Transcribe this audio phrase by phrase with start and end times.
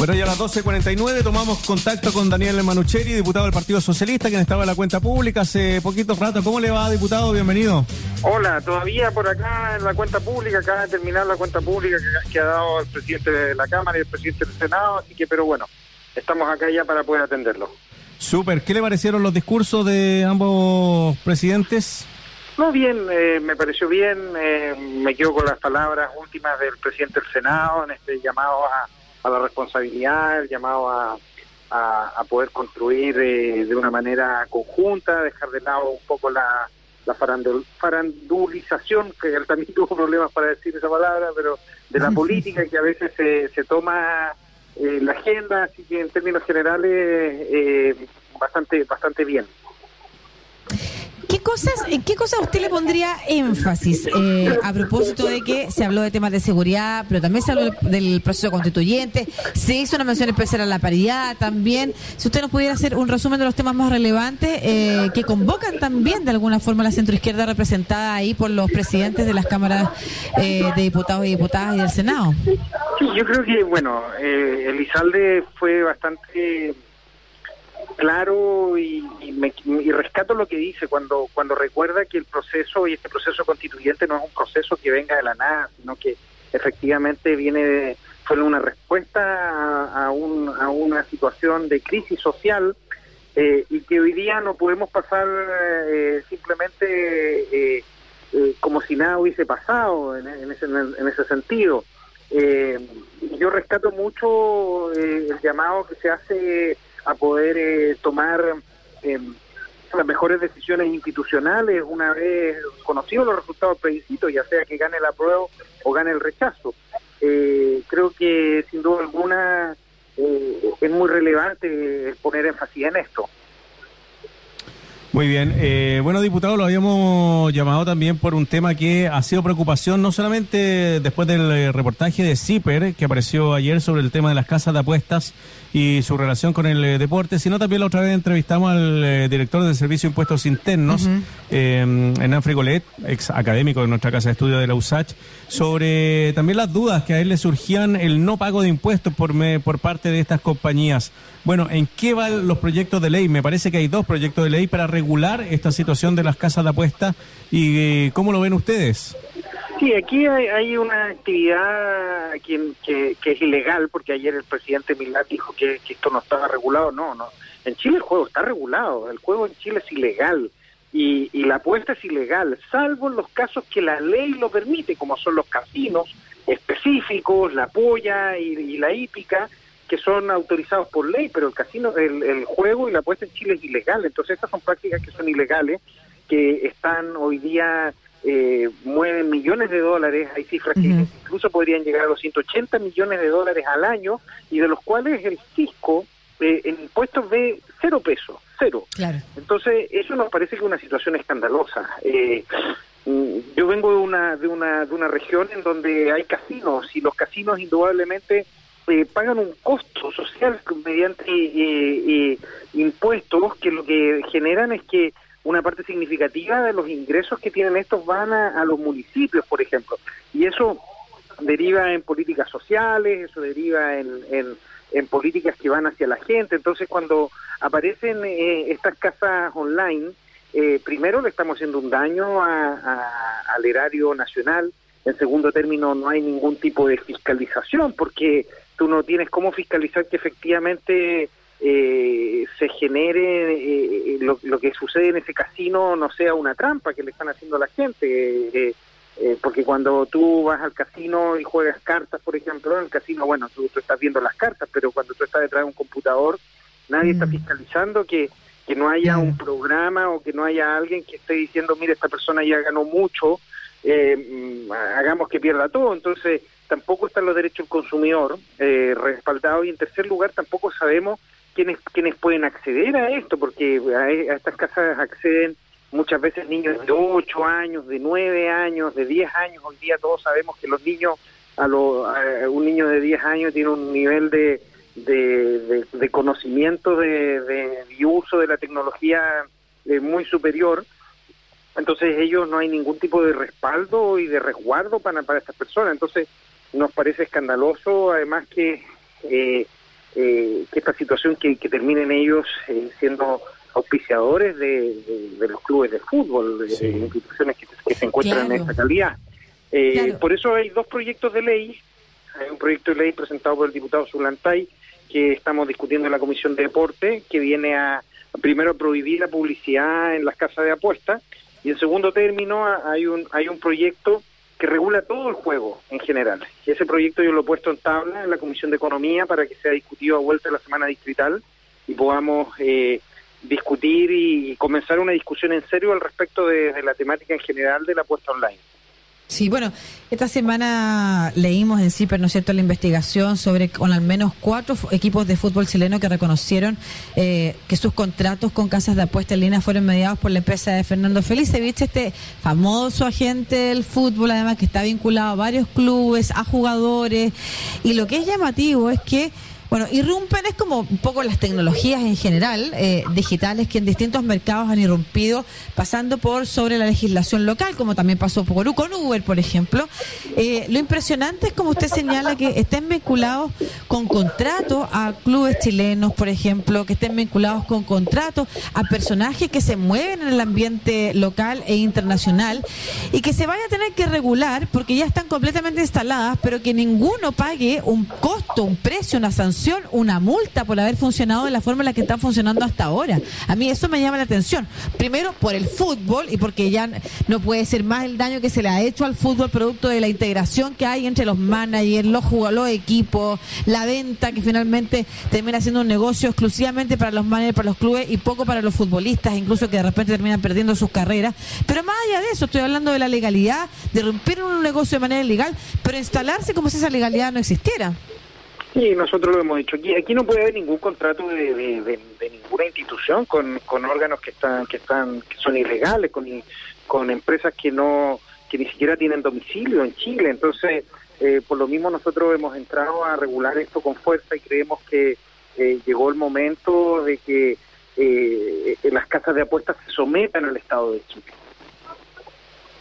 [0.00, 4.40] Bueno, ya a las 12.49 tomamos contacto con Daniel Manucheri, diputado del Partido Socialista, quien
[4.40, 6.42] estaba en la cuenta pública hace poquito rato.
[6.42, 7.32] ¿Cómo le va, diputado?
[7.32, 7.84] Bienvenido.
[8.22, 11.98] Hola, todavía por acá en la cuenta pública, acaba de terminar la cuenta pública
[12.32, 15.26] que, ha dado el presidente de la Cámara y el presidente del Senado, así que,
[15.26, 15.66] pero bueno,
[16.16, 17.70] estamos acá ya para poder atenderlo.
[18.16, 22.06] Súper, ¿qué le parecieron los discursos de ambos presidentes?
[22.56, 27.20] No, bien, eh, me pareció bien, eh, me quedo con las palabras últimas del presidente
[27.20, 28.88] del Senado en este llamado a
[29.22, 31.16] a la responsabilidad, el llamado a,
[31.70, 36.68] a, poder construir eh, de una manera conjunta, dejar de lado un poco la,
[37.06, 42.66] la farandulización, que él también tuvo problemas para decir esa palabra, pero de la política
[42.66, 44.32] que a veces se, se toma
[44.76, 46.90] eh, la agenda, así que en términos generales
[47.50, 48.06] eh,
[48.38, 49.46] bastante bastante bien.
[51.30, 55.84] ¿Qué cosas, ¿En qué cosas usted le pondría énfasis eh, a propósito de que se
[55.84, 60.04] habló de temas de seguridad, pero también se habló del proceso constituyente, se hizo una
[60.04, 61.94] mención especial a la paridad también?
[62.16, 65.78] Si usted nos pudiera hacer un resumen de los temas más relevantes eh, que convocan
[65.78, 69.90] también de alguna forma la centroizquierda representada ahí por los presidentes de las cámaras
[70.36, 72.34] eh, de diputados y diputadas y del Senado.
[72.98, 76.74] Sí, yo creo que, bueno, Elizalde fue bastante
[77.96, 79.02] claro y,
[79.92, 84.16] rescato lo que dice cuando cuando recuerda que el proceso y este proceso constituyente no
[84.16, 86.16] es un proceso que venga de la nada, sino que
[86.52, 92.76] efectivamente viene fue una respuesta a, un, a una situación de crisis social
[93.34, 95.26] eh, y que hoy día no podemos pasar
[95.88, 97.84] eh, simplemente eh,
[98.60, 101.84] como si nada hubiese pasado en, ese, en ese sentido.
[102.30, 108.42] yo rescato mucho el llamado que se hace a poder eh, tomar
[109.02, 109.34] em,
[109.92, 115.12] las mejores decisiones institucionales una vez conocidos los resultados plebiscitos, ya sea que gane la
[115.12, 115.40] prueba
[115.84, 116.74] o gane el rechazo.
[117.20, 119.76] Eh, creo que sin duda alguna
[120.16, 123.28] eh, es muy relevante poner énfasis en esto.
[125.12, 125.52] Muy bien.
[125.56, 130.12] Eh, bueno, diputado, lo habíamos llamado también por un tema que ha sido preocupación, no
[130.12, 134.46] solamente después del eh, reportaje de CIPER, que apareció ayer sobre el tema de las
[134.46, 135.34] casas de apuestas
[135.72, 139.64] y su relación con el eh, deporte, sino también la otra vez entrevistamos al director
[139.64, 141.08] del Servicio de Impuestos Internos,
[141.50, 145.14] Hernán Frigolet, ex académico de nuestra casa de estudio de la USACH,
[145.48, 149.32] sobre también las dudas que a él le surgían el no pago de impuestos por,
[149.62, 151.10] por parte de estas compañías.
[151.42, 153.28] Bueno, ¿en qué van los proyectos de ley?
[153.28, 156.62] Me parece que hay dos proyectos de ley para regular esta situación de las casas
[156.62, 157.14] de apuesta
[157.50, 159.16] y eh, ¿cómo lo ven ustedes?
[159.78, 165.54] Sí, aquí hay, una actividad que, que, es ilegal, porque ayer el presidente Milán dijo
[165.54, 166.92] que, esto no estaba regulado.
[166.92, 167.28] No, no.
[167.64, 170.50] En Chile el juego está regulado, el juego en Chile es ilegal
[170.92, 174.96] y, y la apuesta es ilegal, salvo en los casos que la ley lo permite,
[174.96, 176.14] como son los casinos
[176.46, 179.48] específicos, la polla y la hípica,
[179.90, 183.54] que son autorizados por ley, pero el casino, el, juego y la apuesta en Chile
[183.54, 184.04] es ilegal.
[184.04, 185.80] Entonces estas son prácticas que son ilegales,
[186.28, 187.92] que están hoy día
[188.22, 193.20] eh, mueven millones de dólares, hay cifras que incluso podrían llegar a los 180 millones
[193.20, 196.06] de dólares al año y de los cuales el fisco
[196.38, 198.84] eh, en impuestos ve cero pesos, cero.
[198.94, 199.18] Claro.
[199.36, 201.96] Entonces eso nos parece que es una situación escandalosa.
[202.02, 202.44] Eh,
[203.06, 207.00] mm, yo vengo de una, de una de una región en donde hay casinos y
[207.00, 208.46] los casinos indudablemente
[208.90, 212.02] eh, pagan un costo social mediante eh,
[212.32, 212.38] eh,
[212.74, 215.14] impuestos que lo que generan es que
[215.44, 219.98] una parte significativa de los ingresos que tienen estos van a, los municipios, por ejemplo.
[220.34, 220.78] Y eso
[221.40, 224.56] deriva en políticas sociales, eso deriva en,
[224.92, 226.56] en, políticas que van hacia la gente.
[226.56, 227.30] Entonces, cuando
[227.60, 230.10] aparecen estas casas online,
[230.84, 234.70] primero le estamos haciendo un daño al erario nacional,
[235.06, 238.46] en segundo término no hay ningún tipo de fiscalización porque
[238.80, 241.28] tú no tienes cómo fiscalizar que efectivamente
[241.60, 247.02] eh, se genere eh, lo, que sucede en ese casino no sea una trampa que
[247.02, 248.48] le están haciendo a la gente.
[248.54, 248.74] Eh,
[249.42, 253.50] porque cuando tú vas al casino y juegas cartas, por ejemplo, en el casino, bueno,
[253.54, 256.38] tú, estás viendo las cartas, pero cuando tú estás detrás de un computador,
[256.88, 257.30] nadie está mm.
[257.32, 258.30] fiscalizando que,
[258.66, 262.08] que no haya un programa o que no haya alguien que esté diciendo, mire, esta
[262.08, 263.40] persona ya ganó mucho,
[263.84, 265.92] mm, hagamos que pierda todo.
[265.92, 266.40] Entonces,
[266.70, 271.18] tampoco están los derechos del consumidor eh, respaldados y en tercer lugar tampoco sabemos
[271.52, 275.56] quiénes quiénes pueden acceder a esto porque a, estas casas acceden
[275.90, 279.64] muchas veces niños de 8 años, de 9 años, de 10 años.
[279.66, 281.18] Hoy día todos sabemos que los niños,
[281.56, 282.06] a, lo,
[282.48, 284.62] un niño de 10 años tiene un nivel de,
[284.94, 289.20] de, conocimiento de, de, uso de la tecnología
[289.86, 290.84] eh, muy superior.
[291.76, 295.92] Entonces ellos no hay ningún tipo de respaldo y de resguardo para, para estas personas.
[295.92, 296.28] Entonces
[296.72, 298.84] nos parece escandaloso, además que
[299.24, 299.66] eh,
[300.14, 302.46] que esta situación que, que terminen ellos
[302.98, 303.40] siendo
[303.74, 309.16] auspiciadores de, los clubes de fútbol, de, instituciones que, se encuentran en esta calidad.
[310.20, 311.80] Por eso hay dos proyectos de ley.
[312.34, 314.68] Hay un proyecto de ley presentado por el diputado Zulantay
[315.08, 318.02] que estamos discutiendo en la Comisión de Deporte, que viene a,
[318.40, 321.22] primero a prohibir la publicidad en las casas de apuestas
[321.62, 324.22] y en segundo término hay un hay un proyecto
[324.60, 326.46] que regula todo el juego en general.
[326.66, 329.46] Y ese proyecto yo lo he puesto en tabla en la Comisión de Economía para
[329.46, 331.42] que sea discutido a vuelta de la semana distrital
[331.88, 333.00] y podamos eh,
[333.42, 337.94] discutir y comenzar una discusión en serio al respecto de la temática en general de
[337.94, 338.58] la apuesta online.
[339.30, 339.72] Sí, bueno,
[340.10, 344.76] esta semana leímos en CIPER, ¿no es cierto?, la investigación sobre con al menos cuatro
[344.90, 346.76] equipos de fútbol chileno que reconocieron
[347.14, 350.72] eh, que sus contratos con casas de apuesta en línea fueron mediados por la empresa
[350.72, 352.12] de Fernando Felicevich, este
[352.42, 357.32] famoso agente del fútbol, además que está vinculado a varios clubes, a jugadores,
[357.84, 359.30] y lo que es llamativo es que
[359.70, 364.24] bueno, irrumpen es como un poco las tecnologías en general, eh, digitales, que en distintos
[364.24, 365.44] mercados han irrumpido,
[365.76, 369.88] pasando por sobre la legislación local, como también pasó por, con Uber, por ejemplo.
[370.36, 373.52] Eh, lo impresionante es, como usted señala, que estén vinculados
[373.86, 379.60] con contratos a clubes chilenos, por ejemplo, que estén vinculados con contratos a personajes que
[379.60, 382.64] se mueven en el ambiente local e internacional
[383.12, 386.74] y que se vaya a tener que regular porque ya están completamente instaladas, pero que
[386.74, 389.30] ninguno pague un costo, un precio, una
[389.92, 393.20] una multa por haber funcionado de la forma en la que están funcionando hasta ahora.
[393.46, 394.66] A mí eso me llama la atención.
[394.96, 396.88] Primero, por el fútbol y porque ya
[397.28, 400.00] no puede ser más el daño que se le ha hecho al fútbol producto de
[400.00, 405.06] la integración que hay entre los managers, los jugadores, los equipos, la venta que finalmente
[405.30, 408.74] termina siendo un negocio exclusivamente para los managers, para los clubes y poco para los
[408.74, 411.34] futbolistas, incluso que de repente terminan perdiendo sus carreras.
[411.66, 415.00] Pero más allá de eso, estoy hablando de la legalidad, de romper un negocio de
[415.00, 417.94] manera ilegal, pero instalarse como si esa legalidad no existiera.
[418.72, 419.76] Sí, nosotros lo hemos dicho.
[419.76, 424.66] Aquí, aquí no puede haber ningún contrato de, de, ninguna institución con, órganos que están
[424.66, 426.26] que están son ilegales, con,
[426.86, 430.30] con empresas que no que ni siquiera tienen domicilio en Chile.
[430.30, 430.84] Entonces,
[431.20, 435.16] eh, por lo mismo nosotros hemos entrado a regular esto con fuerza y creemos que
[435.56, 437.58] eh, llegó el momento de que
[437.96, 441.26] eh, las casas de apuestas se sometan al Estado de Chile.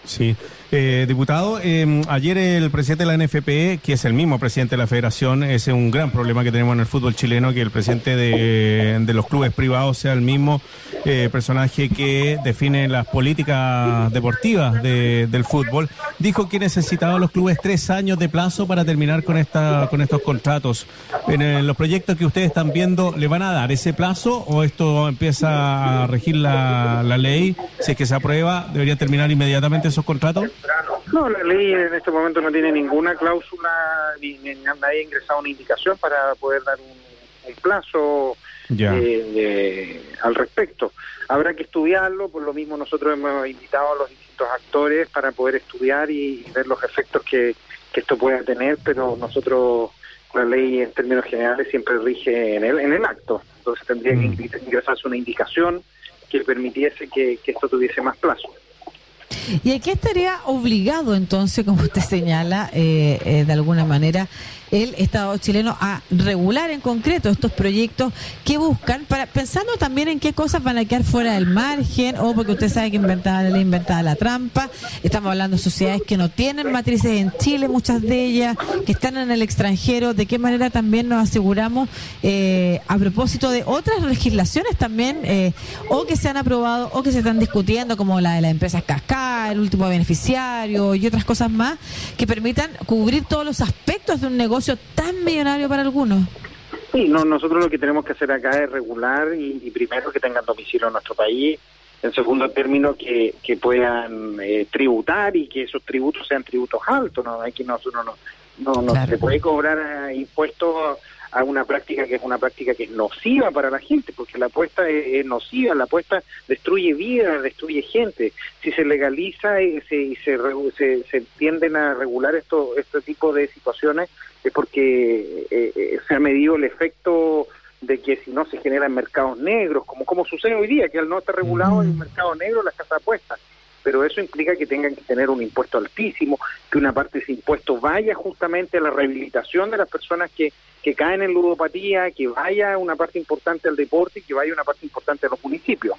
[0.06, 0.36] Sí.
[0.72, 4.78] Eh, diputado, eh, ayer el presidente de la NFP, que es el mismo presidente de
[4.78, 7.72] la federación, ese es un gran problema que tenemos en el fútbol chileno, que el
[7.72, 10.62] presidente de, los clubes privados sea el mismo
[11.06, 17.90] eh, personaje que define las políticas deportivas del fútbol, dijo que necesitaba los clubes tres
[17.90, 20.88] años de plazo para terminar con, esta, con estos contratos.
[21.28, 25.07] En, los proyectos que ustedes están viendo, ¿le van a dar ese plazo o esto
[25.07, 27.56] empieza a regir la, la ley?
[27.80, 30.50] Si es que se aprueba, ¿debería terminar inmediatamente esos contratos?
[31.12, 33.69] No, la ley en este momento no tiene ninguna cláusula
[34.22, 37.00] ni, nadie ha ingresado una indicación para poder dar un,
[37.63, 38.38] plazo
[38.77, 40.94] eh, al respecto.
[41.27, 45.56] Habrá que estudiarlo, por lo mismo nosotros hemos invitado a los distintos actores para poder
[45.56, 47.56] estudiar y, ver los efectos que,
[47.94, 49.89] esto pueda tener, pero nosotros
[50.33, 54.30] la ley en términos generales siempre rige en el, en el acto, entonces tendría que
[54.30, 54.66] mm.
[54.68, 55.83] ingresarse una indicación
[56.30, 58.56] que permitiese que esto tuviese más plazo.
[59.63, 64.27] ¿Y aquí estaría obligado entonces, como usted señala, eh, eh, de alguna manera,
[64.71, 68.13] el Estado chileno a regular en concreto estos proyectos
[68.44, 72.33] que buscan, para pensando también en qué cosas van a quedar fuera del margen, o
[72.33, 74.69] porque usted sabe que inventada la ley, inventada la trampa.
[75.04, 79.18] Estamos hablando de sociedades que no tienen matrices en Chile, muchas de ellas, que están
[79.18, 80.14] en el extranjero.
[80.14, 81.90] ¿De qué manera también nos aseguramos,
[82.23, 85.54] eh, a propósito de otras legislaciones también, eh,
[85.90, 88.83] o que se han aprobado o que se están discutiendo, como la de las empresas
[88.83, 91.78] cascada, el último beneficiario y otras cosas más,
[92.18, 94.58] que permitan cubrir todos los aspectos de un negocio
[94.95, 96.19] tan millonario para algunos.
[96.92, 100.45] Sí, no, nosotros lo que tenemos que hacer acá es regular y, primero que tengan
[100.45, 101.59] domicilio en nuestro país,
[102.01, 107.23] en segundo término que, que puedan eh, tributar y que esos tributos sean tributos altos,
[107.23, 107.80] no hay que no,
[108.57, 110.97] no, no, se puede cobrar eh, impuestos
[111.31, 114.47] a una práctica que es una práctica que es nociva para la gente, porque la
[114.47, 118.33] apuesta es, nociva, la apuesta destruye vida, destruye gente.
[118.63, 124.09] Si se legaliza y se, se, se, tienden a regular esto, este tipo de situaciones,
[124.44, 127.48] es porque eh, eh, se ha medido el efecto
[127.81, 131.10] de que si no se generan mercados negros, como, como sucede hoy día, que al
[131.10, 133.40] no estar regulado el mercado negro, las casas de apuestas
[133.84, 136.40] pero eso implica que tengan que tener un impuesto altísimo,
[136.72, 140.54] que una parte de ese impuesto vaya justamente a la rehabilitación de las personas que,
[140.84, 144.64] que caen en ludopatía, que vaya una parte importante al deporte y que vaya una
[144.64, 145.98] parte importante a los municipios.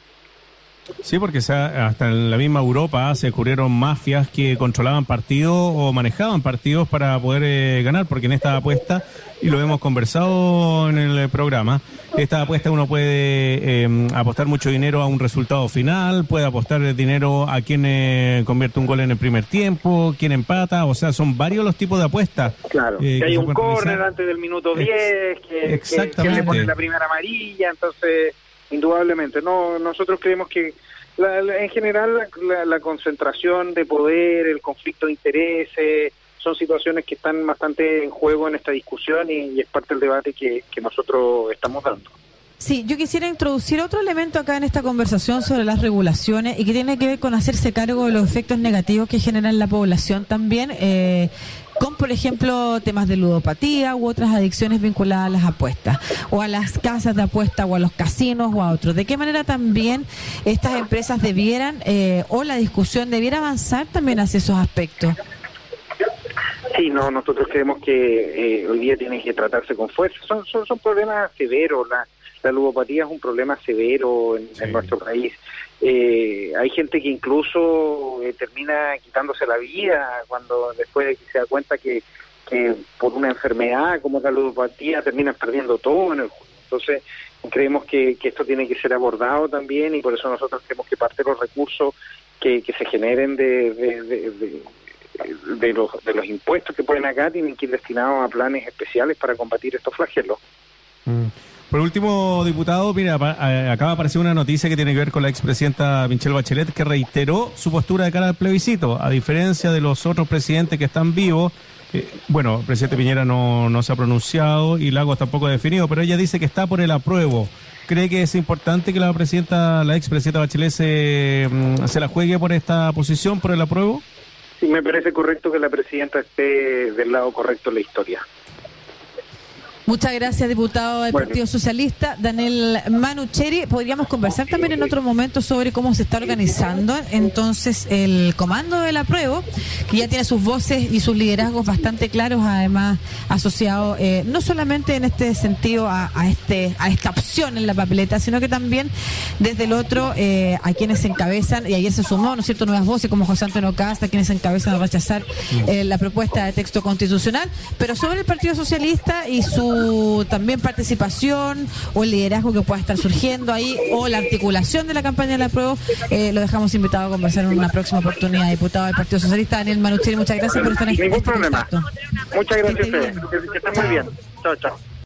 [1.02, 6.42] Sí, porque hasta en la misma Europa se descubrieron mafias que controlaban partidos o manejaban
[6.42, 9.04] partidos para poder eh, ganar, porque en esta apuesta,
[9.40, 11.80] y lo hemos conversado en el programa,
[12.16, 17.48] esta apuesta uno puede em, apostar mucho dinero a un resultado final, puede apostar dinero
[17.48, 21.36] a quien eh, convierte un gol en el primer tiempo, quien empata, o sea, son
[21.36, 22.54] varios los tipos de apuestas.
[22.68, 24.90] Claro, eh, que hay un córner antes del minuto 10,
[25.48, 28.34] que, que, le ponen la primera amarilla, entonces,
[28.70, 30.74] indudablemente, no nosotros creemos que
[31.18, 32.28] en general
[32.66, 38.48] la, concentración de poder, el conflicto de intereses, son situaciones que están bastante en juego
[38.48, 42.10] en esta discusión y, es parte del debate que, nosotros estamos dando.
[42.56, 46.72] Sí, yo quisiera introducir otro elemento acá en esta conversación sobre las regulaciones y que
[46.72, 50.70] tiene que ver con hacerse cargo de los efectos negativos que generan la población también.
[50.78, 51.30] Eh,
[51.80, 56.46] con, por ejemplo, temas de ludopatía u otras adicciones vinculadas a las apuestas, o a
[56.46, 58.94] las casas de apuesta, o a los casinos, o a otros.
[58.94, 60.04] ¿De qué manera también
[60.44, 65.14] estas empresas debieran, eh, o la discusión debiera avanzar también hacia esos aspectos?
[66.76, 70.18] Sí, no, nosotros creemos que eh, hoy día tiene que tratarse con fuerza.
[70.28, 71.88] Son, son, son problemas severos.
[71.88, 72.06] La,
[72.42, 75.32] la ludopatía es un problema severo en, nuestro país.
[75.80, 81.78] Eh, hay gente que incluso eh, termina quitándose la vida cuando después se da cuenta
[81.78, 82.02] que,
[82.98, 86.46] por una enfermedad como la ludopatía terminan perdiendo todo en el juego.
[86.64, 87.02] Entonces,
[87.48, 91.22] creemos que, esto tiene que ser abordado también y por eso nosotros creemos que parte
[91.22, 91.94] de los recursos
[92.40, 93.70] que, se generen de,
[95.58, 99.16] de, los, de los impuestos que ponen acá tienen que ir destinados a planes especiales
[99.16, 100.38] para combatir estos flagelos.
[101.04, 101.26] Mm.
[101.70, 103.14] Por último, diputado, mira,
[103.70, 107.52] acaba de una noticia que tiene que ver con la expresidenta Michelle Bachelet, que reiteró
[107.54, 111.52] su postura de cara al plebiscito, a diferencia de los otros presidentes que están vivos.
[111.92, 115.86] Eh, bueno, el presidente Piñera no, no se ha pronunciado y Lagos tampoco ha definido,
[115.86, 117.48] pero ella dice que está por el apruebo.
[117.86, 122.36] ¿Cree que es importante que la presidenta, la expresidenta Bachelet se, mm, se la juegue
[122.40, 124.02] por esta posición, por el apruebo?
[124.58, 128.20] Sí, me parece correcto que la presidenta esté del lado correcto en la historia.
[129.90, 133.66] Muchas gracias, diputado del Partido Socialista, Daniel Manucheri.
[133.66, 138.96] Podríamos conversar también en otro momento sobre cómo se está organizando entonces el comando del
[138.98, 139.42] apruebo,
[139.90, 144.94] que ya tiene sus voces y sus liderazgos bastante claros, además asociados eh, no solamente
[144.94, 148.88] en este sentido a, este a esta opción en la papeleta, sino que también
[149.40, 152.64] desde el otro eh, a quienes se encabezan, y ayer se sumó, ¿no es cierto?,
[152.64, 155.24] nuevas voces como José Antonio Casta, quienes se encabezan a rechazar
[155.66, 159.79] eh, la propuesta de texto constitucional, pero sobre el Partido Socialista y su
[160.28, 165.02] también participación o el liderazgo que pueda estar surgiendo ahí o la articulación de la
[165.02, 165.76] campaña de la prueba,
[166.10, 168.50] eh, lo dejamos invitado a conversar en una próxima oportunidad.
[168.50, 171.68] Diputado del Partido Socialista, Daniel Manucheri, muchas gracias por estar en Ningún este problema.
[172.34, 173.16] Muchas gracias a ustedes.
[173.52, 174.06] Que, estén muy bien.
[174.42, 174.89] Chao, chao.